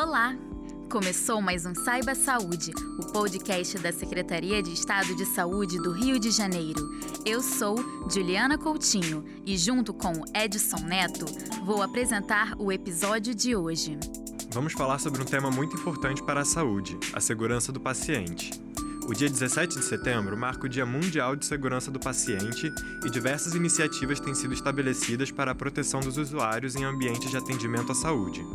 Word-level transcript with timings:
Olá! 0.00 0.32
Começou 0.88 1.42
mais 1.42 1.66
um 1.66 1.74
Saiba 1.74 2.14
Saúde, 2.14 2.70
o 3.00 3.06
podcast 3.06 3.76
da 3.78 3.90
Secretaria 3.90 4.62
de 4.62 4.72
Estado 4.72 5.12
de 5.16 5.26
Saúde 5.26 5.76
do 5.78 5.90
Rio 5.90 6.20
de 6.20 6.30
Janeiro. 6.30 6.88
Eu 7.26 7.42
sou 7.42 7.74
Juliana 8.08 8.56
Coutinho 8.56 9.24
e, 9.44 9.58
junto 9.58 9.92
com 9.92 10.12
Edson 10.32 10.86
Neto, 10.86 11.26
vou 11.64 11.82
apresentar 11.82 12.54
o 12.60 12.70
episódio 12.70 13.34
de 13.34 13.56
hoje. 13.56 13.98
Vamos 14.52 14.72
falar 14.72 15.00
sobre 15.00 15.20
um 15.20 15.24
tema 15.24 15.50
muito 15.50 15.74
importante 15.74 16.22
para 16.22 16.42
a 16.42 16.44
saúde: 16.44 16.96
a 17.12 17.18
segurança 17.18 17.72
do 17.72 17.80
paciente. 17.80 18.52
O 19.08 19.12
dia 19.12 19.28
17 19.28 19.80
de 19.80 19.84
setembro 19.84 20.36
marca 20.36 20.66
o 20.66 20.68
Dia 20.68 20.86
Mundial 20.86 21.34
de 21.34 21.44
Segurança 21.44 21.90
do 21.90 21.98
Paciente 21.98 22.72
e 23.04 23.10
diversas 23.10 23.56
iniciativas 23.56 24.20
têm 24.20 24.32
sido 24.32 24.54
estabelecidas 24.54 25.32
para 25.32 25.50
a 25.50 25.56
proteção 25.56 25.98
dos 25.98 26.18
usuários 26.18 26.76
em 26.76 26.84
ambientes 26.84 27.32
de 27.32 27.36
atendimento 27.36 27.90
à 27.90 27.96
saúde. 27.96 28.46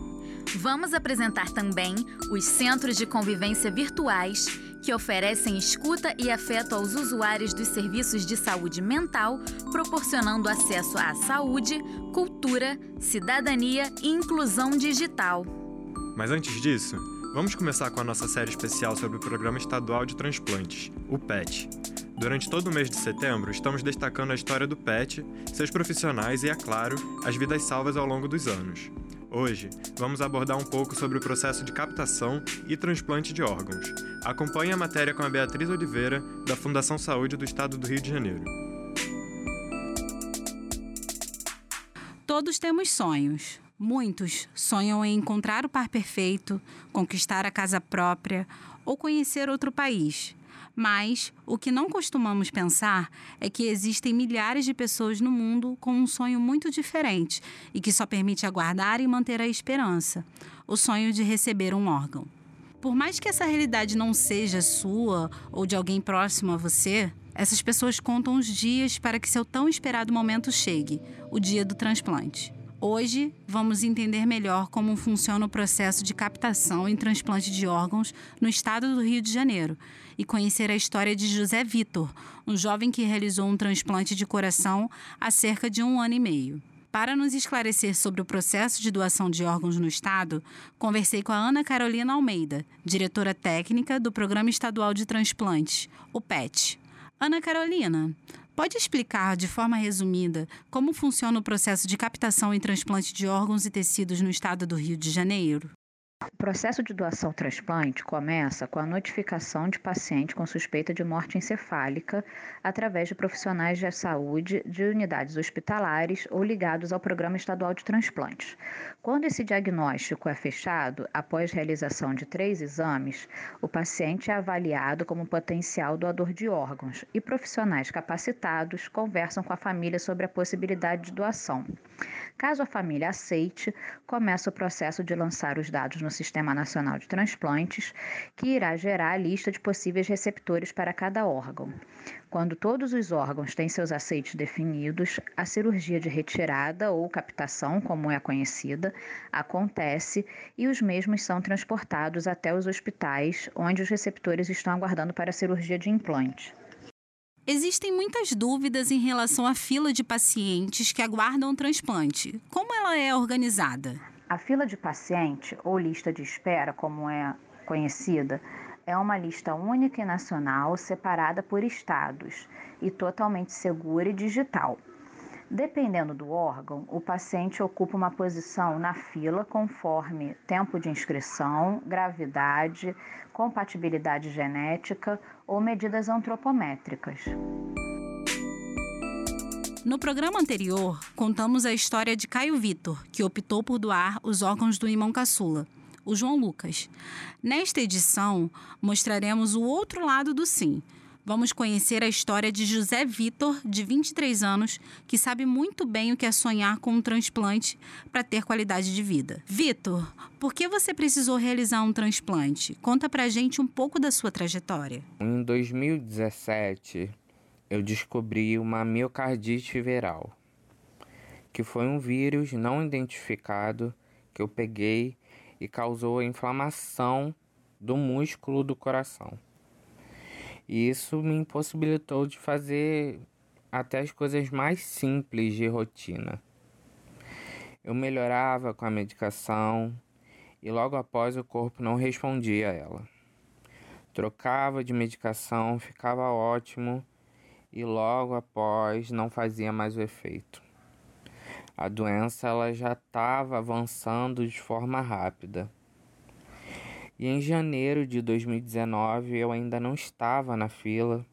Vamos 0.57 0.93
apresentar 0.93 1.49
também 1.51 1.95
os 2.31 2.43
centros 2.43 2.95
de 2.95 3.05
convivência 3.05 3.71
virtuais 3.71 4.47
que 4.83 4.93
oferecem 4.93 5.57
escuta 5.57 6.13
e 6.19 6.29
afeto 6.29 6.75
aos 6.75 6.93
usuários 6.93 7.53
dos 7.53 7.69
serviços 7.69 8.25
de 8.25 8.35
saúde 8.35 8.81
mental, 8.81 9.39
proporcionando 9.71 10.49
acesso 10.49 10.97
à 10.97 11.15
saúde, 11.15 11.79
cultura, 12.13 12.77
cidadania 12.99 13.89
e 14.01 14.09
inclusão 14.09 14.71
digital. 14.71 15.45
Mas 16.17 16.31
antes 16.31 16.61
disso, 16.61 16.97
vamos 17.33 17.55
começar 17.55 17.89
com 17.91 18.01
a 18.01 18.03
nossa 18.03 18.27
série 18.27 18.49
especial 18.49 18.95
sobre 18.95 19.17
o 19.17 19.21
Programa 19.21 19.57
Estadual 19.57 20.05
de 20.05 20.15
Transplantes, 20.15 20.91
o 21.07 21.17
PET. 21.17 21.69
Durante 22.17 22.49
todo 22.49 22.67
o 22.67 22.73
mês 22.73 22.89
de 22.89 22.97
setembro, 22.97 23.51
estamos 23.51 23.81
destacando 23.81 24.31
a 24.31 24.35
história 24.35 24.67
do 24.67 24.77
PET, 24.77 25.25
seus 25.53 25.71
profissionais 25.71 26.43
e, 26.43 26.49
é 26.49 26.55
claro, 26.55 26.95
as 27.25 27.35
vidas 27.35 27.63
salvas 27.63 27.97
ao 27.97 28.05
longo 28.05 28.27
dos 28.27 28.47
anos. 28.47 28.91
Hoje, 29.35 29.71
vamos 29.97 30.21
abordar 30.21 30.55
um 30.59 30.63
pouco 30.63 30.95
sobre 30.95 31.17
o 31.17 31.19
processo 31.19 31.65
de 31.65 31.71
captação 31.71 32.39
e 32.67 32.77
transplante 32.77 33.33
de 33.33 33.41
órgãos. 33.41 33.91
Acompanhe 34.23 34.71
a 34.71 34.77
matéria 34.77 35.11
com 35.11 35.23
a 35.23 35.29
Beatriz 35.29 35.67
Oliveira, 35.71 36.21
da 36.45 36.55
Fundação 36.55 36.99
Saúde 36.99 37.35
do 37.35 37.43
Estado 37.43 37.75
do 37.75 37.87
Rio 37.87 37.99
de 37.99 38.11
Janeiro. 38.11 38.43
Todos 42.27 42.59
temos 42.59 42.91
sonhos. 42.91 43.59
Muitos 43.79 44.47
sonham 44.53 45.03
em 45.03 45.17
encontrar 45.17 45.65
o 45.65 45.69
par 45.69 45.89
perfeito, 45.89 46.61
conquistar 46.91 47.43
a 47.43 47.49
casa 47.49 47.81
própria 47.81 48.47
ou 48.85 48.95
conhecer 48.95 49.49
outro 49.49 49.71
país. 49.71 50.35
Mas 50.75 51.31
o 51.45 51.57
que 51.57 51.71
não 51.71 51.89
costumamos 51.89 52.49
pensar 52.49 53.09
é 53.39 53.49
que 53.49 53.67
existem 53.67 54.13
milhares 54.13 54.65
de 54.65 54.73
pessoas 54.73 55.21
no 55.21 55.29
mundo 55.29 55.77
com 55.79 55.93
um 55.93 56.07
sonho 56.07 56.39
muito 56.39 56.71
diferente 56.71 57.41
e 57.73 57.79
que 57.79 57.91
só 57.91 58.05
permite 58.05 58.45
aguardar 58.45 58.99
e 58.99 59.07
manter 59.07 59.41
a 59.41 59.47
esperança 59.47 60.25
o 60.67 60.77
sonho 60.77 61.11
de 61.11 61.23
receber 61.23 61.73
um 61.73 61.87
órgão. 61.87 62.25
Por 62.81 62.95
mais 62.95 63.19
que 63.19 63.29
essa 63.29 63.45
realidade 63.45 63.97
não 63.97 64.13
seja 64.13 64.61
sua 64.61 65.29
ou 65.51 65.65
de 65.65 65.75
alguém 65.75 66.01
próximo 66.01 66.51
a 66.51 66.57
você, 66.57 67.11
essas 67.33 67.61
pessoas 67.61 67.99
contam 67.99 68.35
os 68.35 68.45
dias 68.45 68.99
para 68.99 69.19
que 69.19 69.29
seu 69.29 69.45
tão 69.45 69.67
esperado 69.69 70.13
momento 70.13 70.51
chegue 70.51 71.01
o 71.31 71.39
dia 71.39 71.63
do 71.63 71.75
transplante. 71.75 72.53
Hoje, 72.79 73.33
vamos 73.47 73.81
entender 73.81 74.25
melhor 74.25 74.67
como 74.67 74.97
funciona 74.97 75.45
o 75.45 75.49
processo 75.49 76.03
de 76.03 76.13
captação 76.13 76.87
e 76.89 76.97
transplante 76.97 77.49
de 77.49 77.65
órgãos 77.65 78.13
no 78.41 78.49
estado 78.49 78.93
do 78.93 79.01
Rio 79.01 79.21
de 79.21 79.31
Janeiro 79.31 79.77
e 80.17 80.25
conhecer 80.25 80.69
a 80.69 80.75
história 80.75 81.15
de 81.15 81.27
José 81.27 81.63
Vitor, 81.63 82.13
um 82.45 82.57
jovem 82.57 82.91
que 82.91 83.03
realizou 83.03 83.47
um 83.47 83.57
transplante 83.57 84.15
de 84.15 84.25
coração 84.25 84.89
há 85.19 85.31
cerca 85.31 85.69
de 85.69 85.81
um 85.81 85.99
ano 85.99 86.13
e 86.13 86.19
meio. 86.19 86.61
Para 86.91 87.15
nos 87.15 87.33
esclarecer 87.33 87.95
sobre 87.95 88.21
o 88.21 88.25
processo 88.25 88.81
de 88.81 88.91
doação 88.91 89.29
de 89.29 89.43
órgãos 89.43 89.77
no 89.77 89.87
Estado, 89.87 90.43
conversei 90.77 91.23
com 91.23 91.31
a 91.31 91.37
Ana 91.37 91.63
Carolina 91.63 92.13
Almeida, 92.13 92.63
diretora 92.85 93.33
técnica 93.33 93.99
do 93.99 94.11
Programa 94.11 94.49
Estadual 94.49 94.93
de 94.93 95.05
Transplantes, 95.05 95.89
o 96.13 96.21
PET. 96.21 96.79
Ana 97.19 97.41
Carolina, 97.41 98.15
Pode 98.55 98.77
explicar, 98.77 99.35
de 99.35 99.47
forma 99.47 99.75
resumida, 99.75 100.47
como 100.69 100.93
funciona 100.93 101.39
o 101.39 101.41
processo 101.41 101.87
de 101.87 101.97
captação 101.97 102.53
e 102.53 102.59
transplante 102.59 103.11
de 103.11 103.25
órgãos 103.25 103.65
e 103.65 103.71
tecidos 103.71 104.21
no 104.21 104.29
estado 104.29 104.67
do 104.67 104.75
Rio 104.75 104.95
de 104.95 105.09
Janeiro? 105.09 105.71
O 106.31 106.37
processo 106.37 106.81
de 106.81 106.93
doação-transplante 106.93 108.03
começa 108.03 108.65
com 108.65 108.79
a 108.79 108.85
notificação 108.85 109.67
de 109.67 109.77
paciente 109.77 110.33
com 110.33 110.45
suspeita 110.45 110.93
de 110.93 111.03
morte 111.03 111.37
encefálica 111.37 112.23
através 112.63 113.09
de 113.09 113.15
profissionais 113.15 113.77
de 113.77 113.91
saúde 113.91 114.61
de 114.65 114.83
unidades 114.83 115.35
hospitalares 115.35 116.25
ou 116.31 116.43
ligados 116.43 116.93
ao 116.93 116.99
Programa 116.99 117.35
Estadual 117.35 117.73
de 117.73 117.83
Transplantes. 117.83 118.57
Quando 119.01 119.25
esse 119.25 119.43
diagnóstico 119.43 120.29
é 120.29 120.35
fechado, 120.35 121.07
após 121.13 121.51
realização 121.51 122.13
de 122.13 122.25
três 122.25 122.61
exames, 122.61 123.27
o 123.61 123.67
paciente 123.67 124.31
é 124.31 124.35
avaliado 124.35 125.05
como 125.05 125.25
potencial 125.25 125.97
doador 125.97 126.31
de 126.31 126.47
órgãos 126.47 127.03
e 127.13 127.19
profissionais 127.19 127.91
capacitados 127.91 128.87
conversam 128.87 129.43
com 129.43 129.51
a 129.51 129.57
família 129.57 129.99
sobre 129.99 130.25
a 130.25 130.29
possibilidade 130.29 131.03
de 131.03 131.11
doação. 131.11 131.65
Caso 132.37 132.63
a 132.63 132.65
família 132.65 133.09
aceite, 133.09 133.73
começa 134.07 134.49
o 134.49 134.53
processo 134.53 135.03
de 135.03 135.15
lançar 135.15 135.57
os 135.57 135.69
dados 135.69 136.01
no 136.01 136.12
Sistema 136.13 136.53
Nacional 136.53 136.97
de 136.97 137.07
Transplantes, 137.07 137.93
que 138.35 138.47
irá 138.55 138.77
gerar 138.77 139.11
a 139.11 139.17
lista 139.17 139.51
de 139.51 139.59
possíveis 139.59 140.07
receptores 140.07 140.71
para 140.71 140.93
cada 140.93 141.25
órgão. 141.25 141.73
Quando 142.29 142.55
todos 142.55 142.93
os 142.93 143.11
órgãos 143.11 143.53
têm 143.53 143.67
seus 143.67 143.91
aceites 143.91 144.35
definidos, 144.35 145.19
a 145.35 145.45
cirurgia 145.45 145.99
de 145.99 146.09
retirada 146.09 146.91
ou 146.91 147.09
captação, 147.09 147.81
como 147.81 148.09
é 148.09 148.19
conhecida, 148.19 148.93
acontece 149.31 150.25
e 150.57 150.67
os 150.67 150.81
mesmos 150.81 151.23
são 151.23 151.41
transportados 151.41 152.27
até 152.27 152.53
os 152.55 152.65
hospitais 152.65 153.49
onde 153.55 153.81
os 153.81 153.89
receptores 153.89 154.49
estão 154.49 154.73
aguardando 154.73 155.13
para 155.13 155.29
a 155.29 155.33
cirurgia 155.33 155.77
de 155.77 155.89
implante. 155.89 156.53
Existem 157.45 157.91
muitas 157.91 158.31
dúvidas 158.31 158.89
em 158.89 158.99
relação 158.99 159.45
à 159.45 159.53
fila 159.53 159.91
de 159.91 160.01
pacientes 160.01 160.93
que 160.93 161.01
aguardam 161.01 161.51
o 161.51 161.55
transplante. 161.55 162.41
Como 162.49 162.73
ela 162.73 162.97
é 162.97 163.13
organizada? 163.13 164.12
A 164.33 164.37
fila 164.39 164.65
de 164.65 164.75
paciente, 164.75 165.55
ou 165.63 165.77
lista 165.77 166.11
de 166.11 166.23
espera, 166.23 166.73
como 166.73 167.07
é 167.07 167.35
conhecida, 167.67 168.41
é 168.83 168.97
uma 168.97 169.15
lista 169.15 169.53
única 169.53 170.01
e 170.01 170.05
nacional 170.05 170.75
separada 170.75 171.43
por 171.43 171.63
estados 171.63 172.49
e 172.81 172.89
totalmente 172.89 173.51
segura 173.51 174.09
e 174.09 174.11
digital. 174.11 174.79
Dependendo 175.51 176.15
do 176.15 176.31
órgão, 176.31 176.83
o 176.87 176.99
paciente 176.99 177.61
ocupa 177.61 177.95
uma 177.95 178.09
posição 178.09 178.79
na 178.79 178.95
fila 178.95 179.45
conforme 179.45 180.33
tempo 180.47 180.79
de 180.79 180.89
inscrição, 180.89 181.83
gravidade, 181.85 182.95
compatibilidade 183.31 184.31
genética 184.31 185.21
ou 185.45 185.61
medidas 185.61 186.09
antropométricas. 186.09 187.23
No 189.85 189.99
programa 189.99 190.39
anterior, 190.39 190.99
contamos 191.13 191.65
a 191.65 191.73
história 191.73 192.15
de 192.15 192.25
Caio 192.25 192.57
Vitor, 192.57 193.03
que 193.11 193.21
optou 193.21 193.61
por 193.61 193.77
doar 193.77 194.17
os 194.23 194.41
órgãos 194.41 194.77
do 194.77 194.87
irmão 194.87 195.11
caçula, 195.11 195.67
o 196.05 196.15
João 196.15 196.37
Lucas. 196.37 196.89
Nesta 197.41 197.81
edição, 197.81 198.49
mostraremos 198.81 199.55
o 199.55 199.61
outro 199.61 200.05
lado 200.05 200.33
do 200.33 200.45
sim 200.45 200.81
Vamos 201.25 201.53
conhecer 201.53 202.03
a 202.03 202.07
história 202.07 202.51
de 202.51 202.65
José 202.65 203.05
Vitor, 203.05 203.57
de 203.63 203.85
23 203.85 204.43
anos, 204.43 204.77
que 205.07 205.17
sabe 205.17 205.45
muito 205.45 205.85
bem 205.85 206.11
o 206.11 206.17
que 206.17 206.25
é 206.25 206.31
sonhar 206.33 206.79
com 206.79 206.91
um 206.91 207.01
transplante 207.01 207.79
para 208.11 208.25
ter 208.25 208.43
qualidade 208.43 208.93
de 208.93 209.01
vida. 209.01 209.41
Vitor, 209.45 210.05
por 210.37 210.53
que 210.53 210.67
você 210.67 210.93
precisou 210.93 211.37
realizar 211.37 211.81
um 211.81 211.93
transplante? 211.93 212.75
Conta 212.81 213.07
pra 213.07 213.29
gente 213.29 213.61
um 213.61 213.67
pouco 213.67 214.01
da 214.01 214.11
sua 214.11 214.31
trajetória. 214.31 215.01
Em 215.17 215.43
2017, 215.43 217.09
eu 217.73 217.81
descobri 217.81 218.59
uma 218.59 218.85
miocardite 218.85 219.81
viral, 219.81 220.37
que 221.51 221.63
foi 221.63 221.87
um 221.87 221.97
vírus 221.97 222.53
não 222.53 222.85
identificado 222.85 223.91
que 224.31 224.43
eu 224.43 224.47
peguei 224.47 225.17
e 225.59 225.67
causou 225.67 226.19
a 226.19 226.23
inflamação 226.23 227.33
do 227.81 227.97
músculo 227.97 228.63
do 228.63 228.75
coração. 228.75 229.39
E 230.69 230.87
isso 230.87 231.23
me 231.23 231.33
impossibilitou 231.33 232.27
de 232.27 232.37
fazer 232.37 233.19
até 233.71 234.01
as 234.01 234.11
coisas 234.11 234.51
mais 234.51 234.81
simples 234.81 235.55
de 235.55 235.65
rotina. 235.65 236.39
Eu 237.83 237.95
melhorava 237.95 238.71
com 238.71 238.85
a 238.85 238.91
medicação 238.91 239.91
e 240.61 240.69
logo 240.69 240.95
após 240.95 241.35
o 241.37 241.43
corpo 241.43 241.81
não 241.81 241.95
respondia 241.95 242.69
a 242.69 242.73
ela. 242.73 243.09
Trocava 244.13 244.83
de 244.83 244.93
medicação, 244.93 245.79
ficava 245.79 246.31
ótimo 246.31 247.03
e 247.73 247.83
logo 247.83 248.35
após 248.35 249.09
não 249.09 249.31
fazia 249.31 249.73
mais 249.73 249.97
o 249.97 250.01
efeito. 250.01 250.61
A 251.75 251.87
doença 251.87 252.47
ela 252.47 252.71
já 252.71 252.93
estava 252.93 253.57
avançando 253.57 254.47
de 254.47 254.61
forma 254.61 255.01
rápida. 255.01 255.67
E 257.17 257.27
em 257.27 257.41
janeiro 257.41 258.05
de 258.05 258.21
2019 258.21 259.35
eu 259.35 259.51
ainda 259.51 259.79
não 259.79 259.95
estava 259.95 260.55
na 260.55 260.69
fila, 260.69 261.25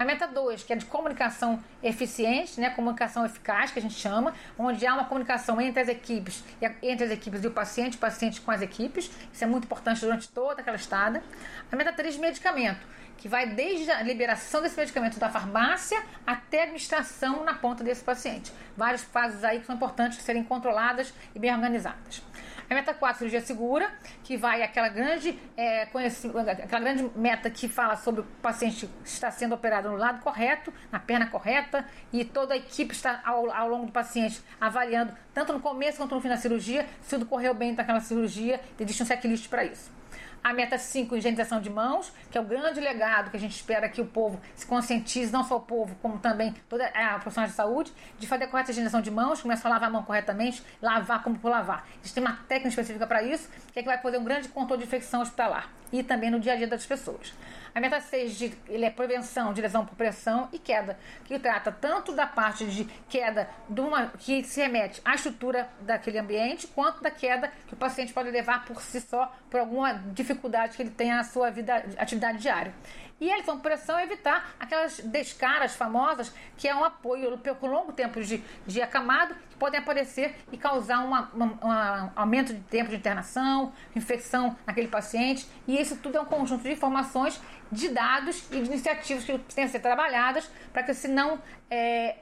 A 0.00 0.04
meta 0.06 0.26
2, 0.26 0.62
que 0.62 0.72
é 0.72 0.76
de 0.76 0.86
comunicação 0.86 1.62
eficiente, 1.82 2.58
né, 2.58 2.70
comunicação 2.70 3.22
eficaz, 3.26 3.70
que 3.70 3.78
a 3.78 3.82
gente 3.82 3.92
chama, 3.92 4.32
onde 4.58 4.86
há 4.86 4.94
uma 4.94 5.04
comunicação 5.04 5.60
entre 5.60 5.78
as 5.78 5.88
equipes, 5.88 6.42
entre 6.82 7.04
as 7.04 7.10
equipes 7.10 7.44
e 7.44 7.46
o 7.46 7.50
paciente, 7.50 7.98
o 7.98 8.00
paciente 8.00 8.40
com 8.40 8.50
as 8.50 8.62
equipes. 8.62 9.10
Isso 9.30 9.44
é 9.44 9.46
muito 9.46 9.64
importante 9.64 10.00
durante 10.00 10.26
toda 10.30 10.62
aquela 10.62 10.78
estada. 10.78 11.22
A 11.70 11.76
meta 11.76 11.92
3, 11.92 12.16
medicamento, 12.16 12.80
que 13.18 13.28
vai 13.28 13.46
desde 13.50 13.90
a 13.90 14.00
liberação 14.00 14.62
desse 14.62 14.80
medicamento 14.80 15.18
da 15.18 15.28
farmácia 15.28 16.02
até 16.26 16.60
a 16.60 16.62
administração 16.62 17.44
na 17.44 17.52
ponta 17.52 17.84
desse 17.84 18.02
paciente. 18.02 18.50
Várias 18.74 19.02
fases 19.02 19.44
aí 19.44 19.60
que 19.60 19.66
são 19.66 19.74
importantes 19.74 20.22
serem 20.22 20.42
controladas 20.42 21.12
e 21.34 21.38
bem 21.38 21.52
organizadas. 21.52 22.22
A 22.70 22.74
meta 22.74 22.94
4, 22.94 23.18
cirurgia 23.18 23.40
segura, 23.40 23.92
que 24.22 24.36
vai 24.36 24.62
aquela 24.62 24.88
grande, 24.88 25.36
é, 25.56 25.82
aquela 25.82 26.80
grande 26.80 27.10
meta 27.16 27.50
que 27.50 27.68
fala 27.68 27.96
sobre 27.96 28.20
o 28.20 28.24
paciente 28.40 28.88
estar 29.04 29.32
sendo 29.32 29.56
operado 29.56 29.90
no 29.90 29.96
lado 29.96 30.22
correto, 30.22 30.72
na 30.92 31.00
perna 31.00 31.26
correta, 31.26 31.84
e 32.12 32.24
toda 32.24 32.54
a 32.54 32.56
equipe 32.56 32.94
está 32.94 33.22
ao, 33.24 33.50
ao 33.50 33.68
longo 33.68 33.86
do 33.86 33.92
paciente 33.92 34.40
avaliando, 34.60 35.12
tanto 35.34 35.52
no 35.52 35.58
começo 35.58 35.98
quanto 35.98 36.14
no 36.14 36.20
fim 36.20 36.28
da 36.28 36.36
cirurgia, 36.36 36.86
se 37.02 37.10
tudo 37.10 37.26
correu 37.26 37.52
bem 37.54 37.72
naquela 37.72 37.98
cirurgia, 37.98 38.60
existe 38.78 39.02
um 39.02 39.06
checklist 39.06 39.48
para 39.48 39.64
isso. 39.64 39.99
A 40.42 40.52
meta 40.54 40.78
5, 40.78 41.16
higienização 41.16 41.60
de 41.60 41.68
mãos, 41.68 42.12
que 42.30 42.38
é 42.38 42.40
o 42.40 42.44
grande 42.44 42.80
legado 42.80 43.30
que 43.30 43.36
a 43.36 43.40
gente 43.40 43.54
espera 43.54 43.88
que 43.88 44.00
o 44.00 44.06
povo 44.06 44.40
se 44.54 44.66
conscientize, 44.66 45.30
não 45.30 45.44
só 45.44 45.56
o 45.56 45.60
povo, 45.60 45.94
como 46.00 46.18
também 46.18 46.54
toda 46.68 46.86
a 46.86 47.18
profissional 47.18 47.48
de 47.48 47.54
saúde, 47.54 47.92
de 48.18 48.26
fazer 48.26 48.44
a 48.44 48.48
correta 48.48 48.70
higienização 48.70 49.02
de 49.02 49.10
mãos, 49.10 49.42
começar 49.42 49.68
a 49.68 49.72
lavar 49.72 49.88
a 49.88 49.92
mão 49.92 50.02
corretamente, 50.02 50.62
lavar 50.80 51.22
como 51.22 51.38
por 51.38 51.50
lavar. 51.50 51.86
A 51.92 51.96
gente 52.02 52.14
tem 52.14 52.24
uma 52.24 52.36
técnica 52.48 52.68
específica 52.68 53.06
para 53.06 53.22
isso, 53.22 53.50
que 53.72 53.78
é 53.78 53.82
que 53.82 53.88
vai 53.88 53.98
fazer 53.98 54.18
um 54.18 54.24
grande 54.24 54.48
controle 54.48 54.80
de 54.80 54.88
infecção 54.88 55.20
hospitalar 55.20 55.79
e 55.92 56.02
também 56.02 56.30
no 56.30 56.40
dia 56.40 56.52
a 56.52 56.56
dia 56.56 56.66
das 56.66 56.86
pessoas. 56.86 57.32
A 57.74 57.80
meta 57.80 58.00
6 58.00 58.36
de, 58.36 58.52
ele 58.68 58.84
é 58.84 58.90
prevenção 58.90 59.52
de 59.52 59.60
lesão 59.60 59.86
por 59.86 59.94
pressão 59.94 60.48
e 60.52 60.58
queda, 60.58 60.98
que 61.24 61.38
trata 61.38 61.70
tanto 61.70 62.12
da 62.12 62.26
parte 62.26 62.66
de 62.66 62.84
queda 63.08 63.48
de 63.68 63.80
uma, 63.80 64.08
que 64.18 64.42
se 64.42 64.60
remete 64.60 65.00
à 65.04 65.14
estrutura 65.14 65.68
daquele 65.82 66.18
ambiente, 66.18 66.66
quanto 66.66 67.00
da 67.00 67.10
queda 67.10 67.52
que 67.68 67.74
o 67.74 67.76
paciente 67.76 68.12
pode 68.12 68.30
levar 68.30 68.64
por 68.64 68.82
si 68.82 69.00
só 69.00 69.32
por 69.48 69.60
alguma 69.60 69.94
dificuldade 70.12 70.76
que 70.76 70.82
ele 70.82 70.90
tenha 70.90 71.16
na 71.16 71.24
sua 71.24 71.50
vida, 71.50 71.84
atividade 71.96 72.38
diária. 72.38 72.74
E 73.20 73.26
lesão 73.26 73.56
por 73.56 73.64
pressão 73.64 74.00
evitar 74.00 74.54
aquelas 74.58 74.98
descaras 75.00 75.74
famosas, 75.74 76.32
que 76.56 76.66
é 76.66 76.74
um 76.74 76.82
apoio 76.82 77.36
por 77.38 77.70
longo 77.70 77.92
tempo 77.92 78.22
de, 78.22 78.42
de 78.66 78.80
acamado, 78.80 79.34
que 79.50 79.56
podem 79.56 79.78
aparecer 79.78 80.34
e 80.50 80.56
causar 80.56 81.04
uma, 81.04 81.30
uma, 81.34 81.46
um 81.46 82.10
aumento 82.16 82.54
de 82.54 82.60
tempo 82.60 82.88
de 82.88 82.96
internação, 82.96 83.72
infecção 83.94 84.56
naquele 84.66 84.88
paciente. 84.88 85.46
E 85.68 85.78
isso 85.78 85.96
tudo 85.96 86.16
é 86.16 86.20
um 86.20 86.24
conjunto 86.24 86.62
de 86.62 86.72
informações 86.72 87.38
de 87.70 87.90
dados 87.90 88.42
e 88.50 88.62
de 88.62 88.66
iniciativas 88.66 89.24
que 89.24 89.38
têm 89.54 89.64
a 89.64 89.68
ser 89.68 89.80
trabalhadas 89.80 90.50
para 90.72 90.82
que 90.82 90.94
se 90.94 91.06
não 91.06 91.40
é, 91.70 92.16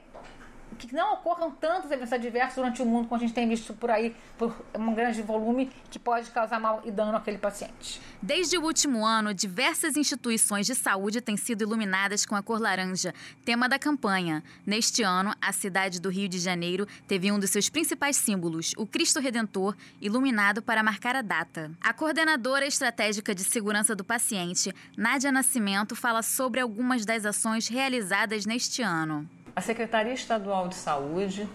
que 0.87 0.95
não 0.95 1.13
ocorram 1.13 1.51
tantos 1.51 1.91
eventos 1.91 2.13
adversos 2.13 2.55
durante 2.55 2.81
o 2.81 2.85
mundo 2.85 3.07
como 3.07 3.21
a 3.21 3.25
gente 3.25 3.33
tem 3.33 3.47
visto 3.47 3.73
por 3.73 3.89
aí, 3.89 4.15
por 4.37 4.55
um 4.77 4.93
grande 4.93 5.21
volume 5.21 5.69
que 5.89 5.99
pode 5.99 6.29
causar 6.31 6.59
mal 6.59 6.81
e 6.85 6.91
dano 6.91 7.17
àquele 7.17 7.37
paciente. 7.37 8.01
Desde 8.21 8.57
o 8.57 8.63
último 8.63 9.05
ano, 9.05 9.33
diversas 9.33 9.95
instituições 9.95 10.65
de 10.65 10.75
saúde 10.75 11.21
têm 11.21 11.37
sido 11.37 11.63
iluminadas 11.63 12.25
com 12.25 12.35
a 12.35 12.43
cor 12.43 12.59
laranja, 12.59 13.13
tema 13.45 13.67
da 13.67 13.79
campanha. 13.79 14.43
Neste 14.65 15.03
ano, 15.03 15.33
a 15.41 15.51
cidade 15.51 16.01
do 16.01 16.09
Rio 16.09 16.27
de 16.27 16.39
Janeiro 16.39 16.87
teve 17.07 17.31
um 17.31 17.39
dos 17.39 17.49
seus 17.49 17.69
principais 17.69 18.15
símbolos, 18.15 18.73
o 18.77 18.85
Cristo 18.85 19.19
Redentor, 19.19 19.75
iluminado 20.01 20.61
para 20.61 20.83
marcar 20.83 21.15
a 21.15 21.21
data. 21.21 21.71
A 21.81 21.93
coordenadora 21.93 22.65
estratégica 22.65 23.33
de 23.33 23.43
segurança 23.43 23.95
do 23.95 24.03
paciente, 24.03 24.73
Nádia 24.97 25.31
Nascimento, 25.31 25.95
fala 25.95 26.21
sobre 26.21 26.59
algumas 26.59 27.05
das 27.05 27.25
ações 27.25 27.67
realizadas 27.67 28.45
neste 28.45 28.81
ano. 28.81 29.29
A 29.59 29.61
Secretaria 29.61 30.13
Estadual 30.13 30.69
de 30.69 30.75
Saúde 30.75 31.45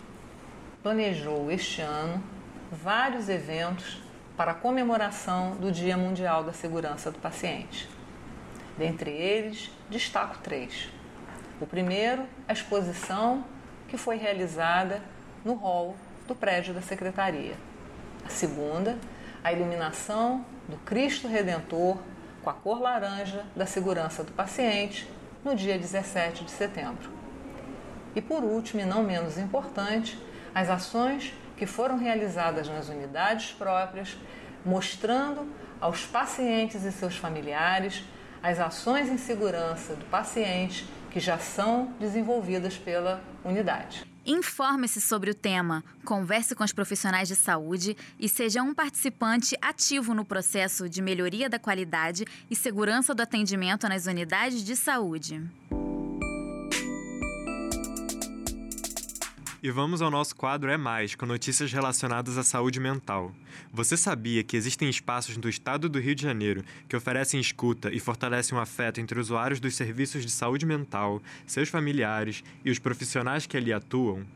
planejou 0.82 1.50
este 1.50 1.80
ano 1.80 2.22
vários 2.70 3.30
eventos 3.30 3.98
para 4.36 4.50
a 4.50 4.54
comemoração 4.54 5.52
do 5.52 5.72
Dia 5.72 5.96
Mundial 5.96 6.44
da 6.44 6.52
Segurança 6.52 7.10
do 7.10 7.18
Paciente. 7.18 7.88
Dentre 8.76 9.10
eles, 9.10 9.70
destaco 9.88 10.36
três. 10.42 10.90
O 11.58 11.66
primeiro, 11.66 12.26
a 12.46 12.52
exposição 12.52 13.42
que 13.88 13.96
foi 13.96 14.18
realizada 14.18 15.00
no 15.42 15.54
hall 15.54 15.96
do 16.28 16.34
prédio 16.34 16.74
da 16.74 16.82
secretaria. 16.82 17.54
A 18.22 18.28
segunda, 18.28 18.98
a 19.42 19.50
iluminação 19.50 20.44
do 20.68 20.76
Cristo 20.84 21.26
Redentor 21.26 21.96
com 22.42 22.50
a 22.50 22.52
cor 22.52 22.82
laranja 22.82 23.46
da 23.56 23.64
segurança 23.64 24.22
do 24.22 24.32
paciente 24.32 25.10
no 25.42 25.56
dia 25.56 25.78
17 25.78 26.44
de 26.44 26.50
setembro. 26.50 27.13
E 28.14 28.20
por 28.20 28.42
último, 28.42 28.80
e 28.80 28.84
não 28.84 29.02
menos 29.02 29.38
importante, 29.38 30.18
as 30.54 30.68
ações 30.68 31.32
que 31.56 31.66
foram 31.66 31.98
realizadas 31.98 32.68
nas 32.68 32.88
unidades 32.88 33.52
próprias, 33.52 34.16
mostrando 34.64 35.46
aos 35.80 36.06
pacientes 36.06 36.84
e 36.84 36.92
seus 36.92 37.16
familiares 37.16 38.02
as 38.42 38.60
ações 38.60 39.08
em 39.08 39.16
segurança 39.16 39.94
do 39.94 40.04
paciente 40.04 40.86
que 41.10 41.18
já 41.18 41.38
são 41.38 41.94
desenvolvidas 41.98 42.76
pela 42.76 43.22
unidade. 43.42 44.04
Informe-se 44.26 45.00
sobre 45.00 45.30
o 45.30 45.34
tema, 45.34 45.82
converse 46.04 46.54
com 46.54 46.64
os 46.64 46.72
profissionais 46.72 47.28
de 47.28 47.36
saúde 47.36 47.96
e 48.18 48.28
seja 48.28 48.62
um 48.62 48.74
participante 48.74 49.56
ativo 49.62 50.12
no 50.12 50.24
processo 50.24 50.88
de 50.88 51.00
melhoria 51.00 51.48
da 51.48 51.58
qualidade 51.58 52.26
e 52.50 52.56
segurança 52.56 53.14
do 53.14 53.22
atendimento 53.22 53.88
nas 53.88 54.06
unidades 54.06 54.62
de 54.62 54.76
saúde. 54.76 55.42
E 59.64 59.70
vamos 59.70 60.02
ao 60.02 60.10
nosso 60.10 60.36
quadro 60.36 60.70
É 60.70 60.76
Mais, 60.76 61.14
com 61.14 61.24
notícias 61.24 61.72
relacionadas 61.72 62.36
à 62.36 62.44
saúde 62.44 62.78
mental. 62.78 63.32
Você 63.72 63.96
sabia 63.96 64.44
que 64.44 64.58
existem 64.58 64.90
espaços 64.90 65.38
do 65.38 65.48
estado 65.48 65.88
do 65.88 65.98
Rio 65.98 66.14
de 66.14 66.22
Janeiro 66.22 66.62
que 66.86 66.94
oferecem 66.94 67.40
escuta 67.40 67.90
e 67.90 67.98
fortalecem 67.98 68.58
o 68.58 68.60
afeto 68.60 69.00
entre 69.00 69.18
usuários 69.18 69.60
dos 69.60 69.74
serviços 69.74 70.22
de 70.22 70.30
saúde 70.30 70.66
mental, 70.66 71.22
seus 71.46 71.70
familiares 71.70 72.44
e 72.62 72.70
os 72.70 72.78
profissionais 72.78 73.46
que 73.46 73.56
ali 73.56 73.72
atuam? 73.72 74.26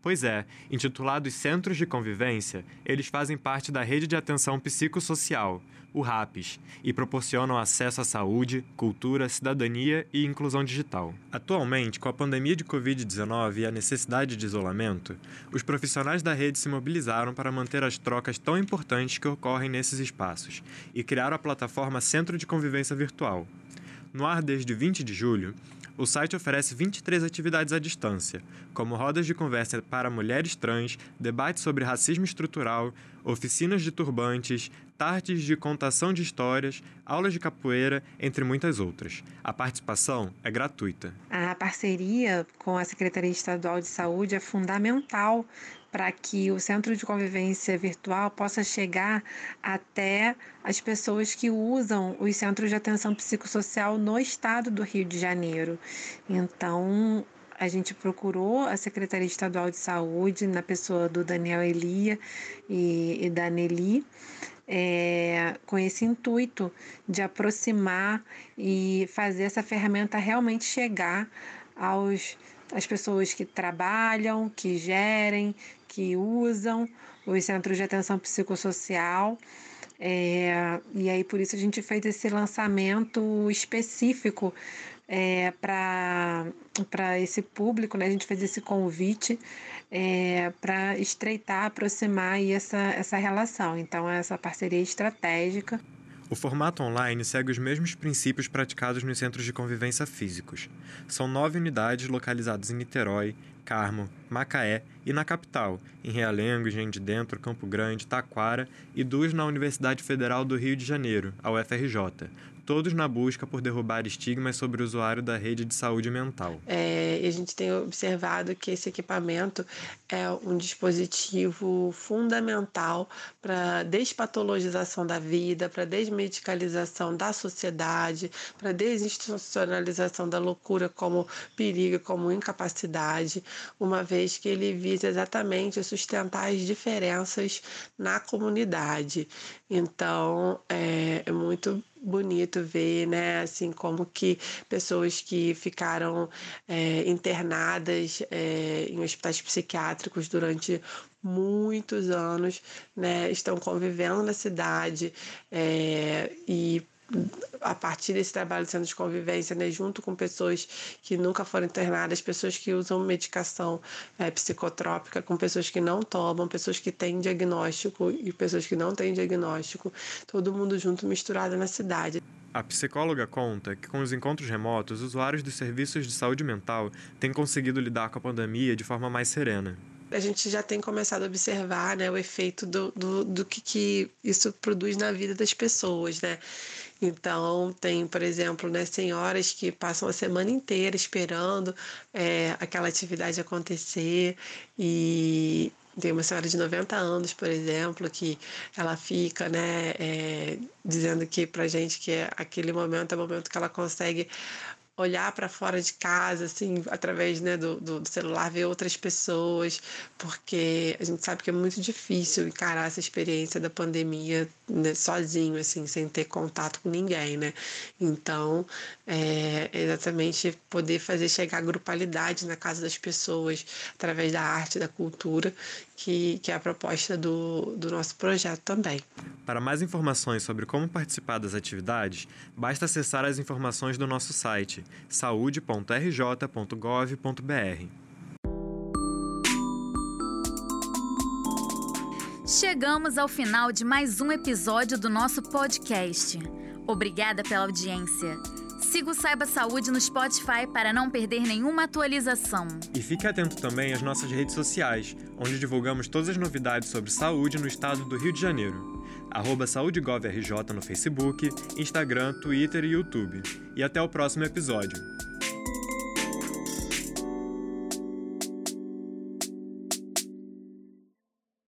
Pois 0.00 0.22
é, 0.22 0.46
intitulados 0.70 1.34
Centros 1.34 1.76
de 1.76 1.84
Convivência, 1.84 2.64
eles 2.84 3.08
fazem 3.08 3.36
parte 3.36 3.72
da 3.72 3.82
rede 3.82 4.06
de 4.06 4.14
atenção 4.14 4.58
psicossocial, 4.58 5.60
o 5.92 6.00
RAPS, 6.02 6.60
e 6.84 6.92
proporcionam 6.92 7.58
acesso 7.58 8.00
à 8.00 8.04
saúde, 8.04 8.64
cultura, 8.76 9.28
cidadania 9.28 10.06
e 10.12 10.24
inclusão 10.24 10.62
digital. 10.62 11.12
Atualmente, 11.32 11.98
com 11.98 12.08
a 12.08 12.12
pandemia 12.12 12.54
de 12.54 12.64
Covid-19 12.64 13.56
e 13.56 13.66
a 13.66 13.72
necessidade 13.72 14.36
de 14.36 14.46
isolamento, 14.46 15.16
os 15.52 15.64
profissionais 15.64 16.22
da 16.22 16.32
rede 16.32 16.58
se 16.58 16.68
mobilizaram 16.68 17.34
para 17.34 17.50
manter 17.50 17.82
as 17.82 17.98
trocas 17.98 18.38
tão 18.38 18.56
importantes 18.56 19.18
que 19.18 19.26
ocorrem 19.26 19.68
nesses 19.68 19.98
espaços 19.98 20.62
e 20.94 21.02
criaram 21.02 21.34
a 21.34 21.40
plataforma 21.40 22.00
Centro 22.00 22.38
de 22.38 22.46
Convivência 22.46 22.94
Virtual. 22.94 23.48
No 24.12 24.24
ar 24.24 24.42
desde 24.42 24.72
20 24.74 25.02
de 25.02 25.12
julho, 25.12 25.54
o 25.98 26.06
site 26.06 26.36
oferece 26.36 26.74
23 26.74 27.24
atividades 27.24 27.72
à 27.72 27.78
distância, 27.80 28.40
como 28.72 28.94
rodas 28.94 29.26
de 29.26 29.34
conversa 29.34 29.82
para 29.82 30.08
mulheres 30.08 30.54
trans, 30.54 30.96
debates 31.18 31.62
sobre 31.62 31.84
racismo 31.84 32.24
estrutural, 32.24 32.94
oficinas 33.24 33.82
de 33.82 33.90
turbantes, 33.90 34.70
tardes 34.98 35.44
de 35.44 35.56
contação 35.56 36.12
de 36.12 36.22
histórias, 36.22 36.82
aulas 37.06 37.32
de 37.32 37.38
capoeira, 37.38 38.02
entre 38.18 38.42
muitas 38.42 38.80
outras. 38.80 39.22
A 39.44 39.52
participação 39.52 40.34
é 40.42 40.50
gratuita. 40.50 41.14
A 41.30 41.54
parceria 41.54 42.44
com 42.58 42.76
a 42.76 42.84
Secretaria 42.84 43.30
Estadual 43.30 43.80
de 43.80 43.86
Saúde 43.86 44.34
é 44.34 44.40
fundamental 44.40 45.46
para 45.92 46.10
que 46.12 46.50
o 46.50 46.58
centro 46.58 46.94
de 46.94 47.06
convivência 47.06 47.78
virtual 47.78 48.30
possa 48.30 48.62
chegar 48.62 49.22
até 49.62 50.34
as 50.62 50.80
pessoas 50.80 51.34
que 51.34 51.48
usam 51.48 52.16
os 52.20 52.36
centros 52.36 52.68
de 52.68 52.76
atenção 52.76 53.14
psicossocial 53.14 53.96
no 53.96 54.18
estado 54.18 54.70
do 54.70 54.82
Rio 54.82 55.04
de 55.04 55.18
Janeiro. 55.18 55.78
Então, 56.28 57.24
a 57.58 57.68
gente 57.68 57.94
procurou 57.94 58.66
a 58.66 58.76
Secretaria 58.76 59.26
Estadual 59.26 59.70
de 59.70 59.76
Saúde, 59.76 60.46
na 60.46 60.62
pessoa 60.62 61.08
do 61.08 61.24
Daniel 61.24 61.62
Elia 61.62 62.18
e, 62.68 63.18
e 63.22 63.30
da 63.30 63.48
Nelly, 63.48 64.04
é, 64.68 65.56
com 65.66 65.78
esse 65.78 66.04
intuito 66.04 66.70
de 67.08 67.22
aproximar 67.22 68.22
e 68.56 69.08
fazer 69.12 69.44
essa 69.44 69.62
ferramenta 69.62 70.18
realmente 70.18 70.64
chegar 70.64 71.26
aos 71.74 72.36
as 72.70 72.86
pessoas 72.86 73.32
que 73.32 73.46
trabalham, 73.46 74.52
que 74.54 74.76
gerem, 74.76 75.54
que 75.86 76.16
usam 76.16 76.86
os 77.26 77.44
centros 77.44 77.78
de 77.78 77.82
atenção 77.82 78.18
psicossocial. 78.18 79.38
É, 79.98 80.78
e 80.94 81.08
aí, 81.08 81.24
por 81.24 81.40
isso, 81.40 81.56
a 81.56 81.58
gente 81.58 81.80
fez 81.80 82.04
esse 82.04 82.28
lançamento 82.28 83.50
específico 83.50 84.54
é, 85.08 85.52
para 85.60 87.18
esse 87.18 87.40
público, 87.40 87.96
né? 87.96 88.06
A 88.06 88.10
gente 88.10 88.26
fez 88.26 88.42
esse 88.42 88.60
convite 88.60 89.38
é, 89.90 90.52
para 90.60 90.98
estreitar, 90.98 91.64
aproximar 91.64 92.40
essa, 92.42 92.76
essa 92.76 93.16
relação. 93.16 93.78
Então, 93.78 94.08
essa 94.08 94.36
parceria 94.36 94.80
estratégica. 94.80 95.80
O 96.30 96.36
formato 96.36 96.82
online 96.82 97.24
segue 97.24 97.50
os 97.50 97.56
mesmos 97.56 97.94
princípios 97.94 98.46
praticados 98.46 99.02
nos 99.02 99.16
centros 99.16 99.46
de 99.46 99.52
convivência 99.52 100.04
físicos. 100.04 100.68
São 101.06 101.26
nove 101.26 101.58
unidades 101.58 102.06
localizadas 102.06 102.70
em 102.70 102.74
Niterói, 102.74 103.34
Carmo, 103.64 104.10
Macaé 104.28 104.82
e 105.06 105.12
na 105.12 105.24
capital, 105.24 105.80
em 106.04 106.10
Realengo, 106.10 106.68
de 106.68 107.00
Dentro, 107.00 107.40
Campo 107.40 107.66
Grande, 107.66 108.06
Taquara 108.06 108.68
e 108.94 109.02
duas 109.02 109.32
na 109.32 109.46
Universidade 109.46 110.02
Federal 110.02 110.44
do 110.44 110.56
Rio 110.56 110.76
de 110.76 110.84
Janeiro, 110.84 111.32
a 111.42 111.50
UFRJ, 111.50 112.28
todos 112.68 112.92
na 112.92 113.08
busca 113.08 113.46
por 113.46 113.62
derrubar 113.62 114.06
estigmas 114.06 114.56
sobre 114.56 114.82
o 114.82 114.84
usuário 114.84 115.22
da 115.22 115.38
rede 115.38 115.64
de 115.64 115.74
saúde 115.74 116.10
mental. 116.10 116.60
É, 116.66 117.18
a 117.26 117.30
gente 117.30 117.56
tem 117.56 117.72
observado 117.72 118.54
que 118.54 118.70
esse 118.72 118.90
equipamento 118.90 119.64
é 120.06 120.30
um 120.30 120.54
dispositivo 120.54 121.90
fundamental 121.92 123.08
para 123.40 123.84
despatologização 123.84 125.06
da 125.06 125.18
vida, 125.18 125.70
para 125.70 125.86
desmedicalização 125.86 127.16
da 127.16 127.32
sociedade, 127.32 128.30
para 128.58 128.72
desinstitucionalização 128.72 130.28
da 130.28 130.38
loucura 130.38 130.90
como 130.90 131.26
perigo, 131.56 131.98
como 131.98 132.30
incapacidade, 132.30 133.42
uma 133.80 134.02
vez 134.02 134.36
que 134.36 134.46
ele 134.46 134.74
visa 134.74 135.08
exatamente 135.08 135.82
sustentar 135.82 136.50
as 136.50 136.60
diferenças 136.60 137.62
na 137.96 138.20
comunidade. 138.20 139.26
Então, 139.70 140.60
é, 140.68 141.22
é 141.24 141.32
muito 141.32 141.82
bonito 142.08 142.62
ver, 142.62 143.06
né, 143.06 143.40
assim, 143.42 143.70
como 143.72 144.06
que 144.06 144.38
pessoas 144.68 145.20
que 145.20 145.54
ficaram 145.54 146.28
é, 146.66 147.08
internadas 147.08 148.22
é, 148.30 148.86
em 148.90 149.00
hospitais 149.00 149.40
psiquiátricos 149.40 150.28
durante 150.28 150.80
muitos 151.22 152.10
anos, 152.10 152.62
né, 152.96 153.30
estão 153.30 153.58
convivendo 153.58 154.22
na 154.22 154.32
cidade 154.32 155.12
é, 155.50 156.32
e 156.46 156.82
a 157.70 157.74
partir 157.74 158.12
desse 158.12 158.32
trabalho 158.32 158.64
de 158.64 158.70
centro 158.70 158.86
de 158.86 158.94
convivência, 158.94 159.54
né, 159.54 159.70
junto 159.70 160.00
com 160.00 160.14
pessoas 160.14 160.66
que 161.02 161.16
nunca 161.16 161.44
foram 161.44 161.66
internadas, 161.66 162.20
pessoas 162.20 162.56
que 162.56 162.72
usam 162.72 163.00
medicação 163.00 163.80
é, 164.18 164.30
psicotrópica, 164.30 165.20
com 165.20 165.36
pessoas 165.36 165.68
que 165.70 165.80
não 165.80 166.02
tomam, 166.02 166.48
pessoas 166.48 166.78
que 166.78 166.90
têm 166.90 167.20
diagnóstico 167.20 168.10
e 168.10 168.32
pessoas 168.32 168.66
que 168.66 168.74
não 168.74 168.94
têm 168.94 169.12
diagnóstico, 169.12 169.92
todo 170.26 170.52
mundo 170.52 170.78
junto 170.78 171.06
misturado 171.06 171.56
na 171.56 171.66
cidade. 171.66 172.22
A 172.54 172.62
psicóloga 172.62 173.26
conta 173.26 173.76
que, 173.76 173.88
com 173.88 174.00
os 174.00 174.12
encontros 174.12 174.48
remotos, 174.48 175.02
usuários 175.02 175.42
dos 175.42 175.54
serviços 175.54 176.06
de 176.06 176.12
saúde 176.12 176.42
mental 176.42 176.90
têm 177.20 177.32
conseguido 177.32 177.80
lidar 177.80 178.08
com 178.08 178.18
a 178.18 178.22
pandemia 178.22 178.74
de 178.74 178.84
forma 178.84 179.10
mais 179.10 179.28
serena 179.28 179.76
a 180.10 180.20
gente 180.20 180.48
já 180.48 180.62
tem 180.62 180.80
começado 180.80 181.22
a 181.22 181.26
observar 181.26 181.96
né, 181.96 182.10
o 182.10 182.16
efeito 182.16 182.64
do, 182.66 182.90
do, 182.92 183.24
do 183.24 183.44
que, 183.44 183.60
que 183.60 184.10
isso 184.24 184.52
produz 184.54 184.96
na 184.96 185.12
vida 185.12 185.34
das 185.34 185.52
pessoas, 185.52 186.20
né? 186.22 186.38
Então, 187.00 187.72
tem, 187.80 188.06
por 188.08 188.22
exemplo, 188.22 188.68
né, 188.68 188.84
senhoras 188.84 189.52
que 189.52 189.70
passam 189.70 190.08
a 190.08 190.12
semana 190.12 190.50
inteira 190.50 190.96
esperando 190.96 191.74
é, 192.12 192.56
aquela 192.60 192.88
atividade 192.88 193.40
acontecer. 193.40 194.36
E 194.76 195.72
tem 196.00 196.12
uma 196.12 196.22
senhora 196.22 196.48
de 196.48 196.56
90 196.56 196.96
anos, 196.96 197.32
por 197.32 197.48
exemplo, 197.48 198.08
que 198.10 198.38
ela 198.76 198.96
fica, 198.96 199.48
né, 199.48 199.90
é, 199.98 200.58
dizendo 200.84 201.26
que 201.26 201.46
pra 201.46 201.68
gente 201.68 201.98
que 202.00 202.12
aquele 202.36 202.72
momento 202.72 203.12
é 203.12 203.16
o 203.16 203.18
momento 203.20 203.50
que 203.50 203.56
ela 203.56 203.68
consegue 203.68 204.28
olhar 204.98 205.30
para 205.32 205.48
fora 205.48 205.80
de 205.80 205.92
casa, 205.92 206.46
assim, 206.46 206.82
através 206.88 207.40
né, 207.40 207.56
do, 207.56 207.76
do, 207.80 208.08
celular, 208.08 208.50
ver 208.50 208.64
outras 208.64 208.96
pessoas, 208.96 209.80
porque 210.18 210.96
a 210.98 211.04
gente 211.04 211.24
sabe 211.24 211.42
que 211.42 211.50
é 211.50 211.52
muito 211.52 211.80
difícil 211.80 212.48
encarar 212.48 212.88
essa 212.88 212.98
experiência 212.98 213.60
da 213.60 213.70
pandemia 213.70 214.48
né, 214.68 214.94
sozinho, 214.94 215.56
assim, 215.56 215.86
sem 215.86 216.08
ter 216.08 216.24
contato 216.24 216.80
com 216.80 216.90
ninguém, 216.90 217.36
né? 217.36 217.54
Então, 218.00 218.66
é 219.06 219.70
exatamente 219.72 220.58
poder 220.68 220.98
fazer 220.98 221.28
chegar 221.28 221.58
a 221.58 221.62
grupalidade 221.62 222.44
na 222.44 222.56
casa 222.56 222.82
das 222.82 222.98
pessoas 222.98 223.64
através 223.94 224.32
da 224.32 224.42
arte, 224.42 224.80
da 224.80 224.88
cultura, 224.88 225.54
que, 225.98 226.38
que 226.38 226.52
é 226.52 226.54
a 226.54 226.60
proposta 226.60 227.16
do, 227.16 227.74
do 227.76 227.90
nosso 227.90 228.14
projeto 228.14 228.60
também. 228.60 229.00
Para 229.44 229.60
mais 229.60 229.82
informações 229.82 230.44
sobre 230.44 230.64
como 230.64 230.88
participar 230.88 231.38
das 231.38 231.54
atividades, 231.54 232.28
basta 232.56 232.84
acessar 232.84 233.24
as 233.24 233.36
informações 233.36 233.98
do 233.98 234.06
nosso 234.06 234.32
site 234.32 234.84
saude.rj.gov.br. 235.08 235.58
Chegamos 242.46 243.18
ao 243.18 243.26
final 243.26 243.72
de 243.72 243.84
mais 243.84 244.20
um 244.20 244.30
episódio 244.30 244.96
do 244.96 245.10
nosso 245.10 245.42
podcast. 245.42 246.38
Obrigada 246.86 247.42
pela 247.42 247.64
audiência. 247.64 248.38
Siga 248.90 249.10
o 249.10 249.14
Saiba 249.14 249.44
Saúde 249.44 249.90
no 249.90 250.00
Spotify 250.00 250.66
para 250.72 250.94
não 250.94 251.10
perder 251.10 251.42
nenhuma 251.42 251.84
atualização. 251.84 252.66
E 252.94 253.02
fique 253.02 253.26
atento 253.26 253.54
também 253.56 253.92
às 253.92 254.00
nossas 254.00 254.30
redes 254.30 254.54
sociais, 254.54 255.14
onde 255.36 255.58
divulgamos 255.58 256.08
todas 256.08 256.30
as 256.30 256.38
novidades 256.38 256.88
sobre 256.88 257.10
saúde 257.10 257.58
no 257.58 257.66
estado 257.66 258.06
do 258.06 258.16
Rio 258.16 258.32
de 258.32 258.40
Janeiro. 258.40 259.04
Arroba 259.30 259.66
SaúdeGovRJ 259.66 260.72
no 260.74 260.80
Facebook, 260.80 261.50
Instagram, 261.76 262.32
Twitter 262.40 262.82
e 262.82 262.92
YouTube. 262.92 263.42
E 263.76 263.82
até 263.82 264.00
o 264.00 264.08
próximo 264.08 264.44
episódio. 264.44 264.98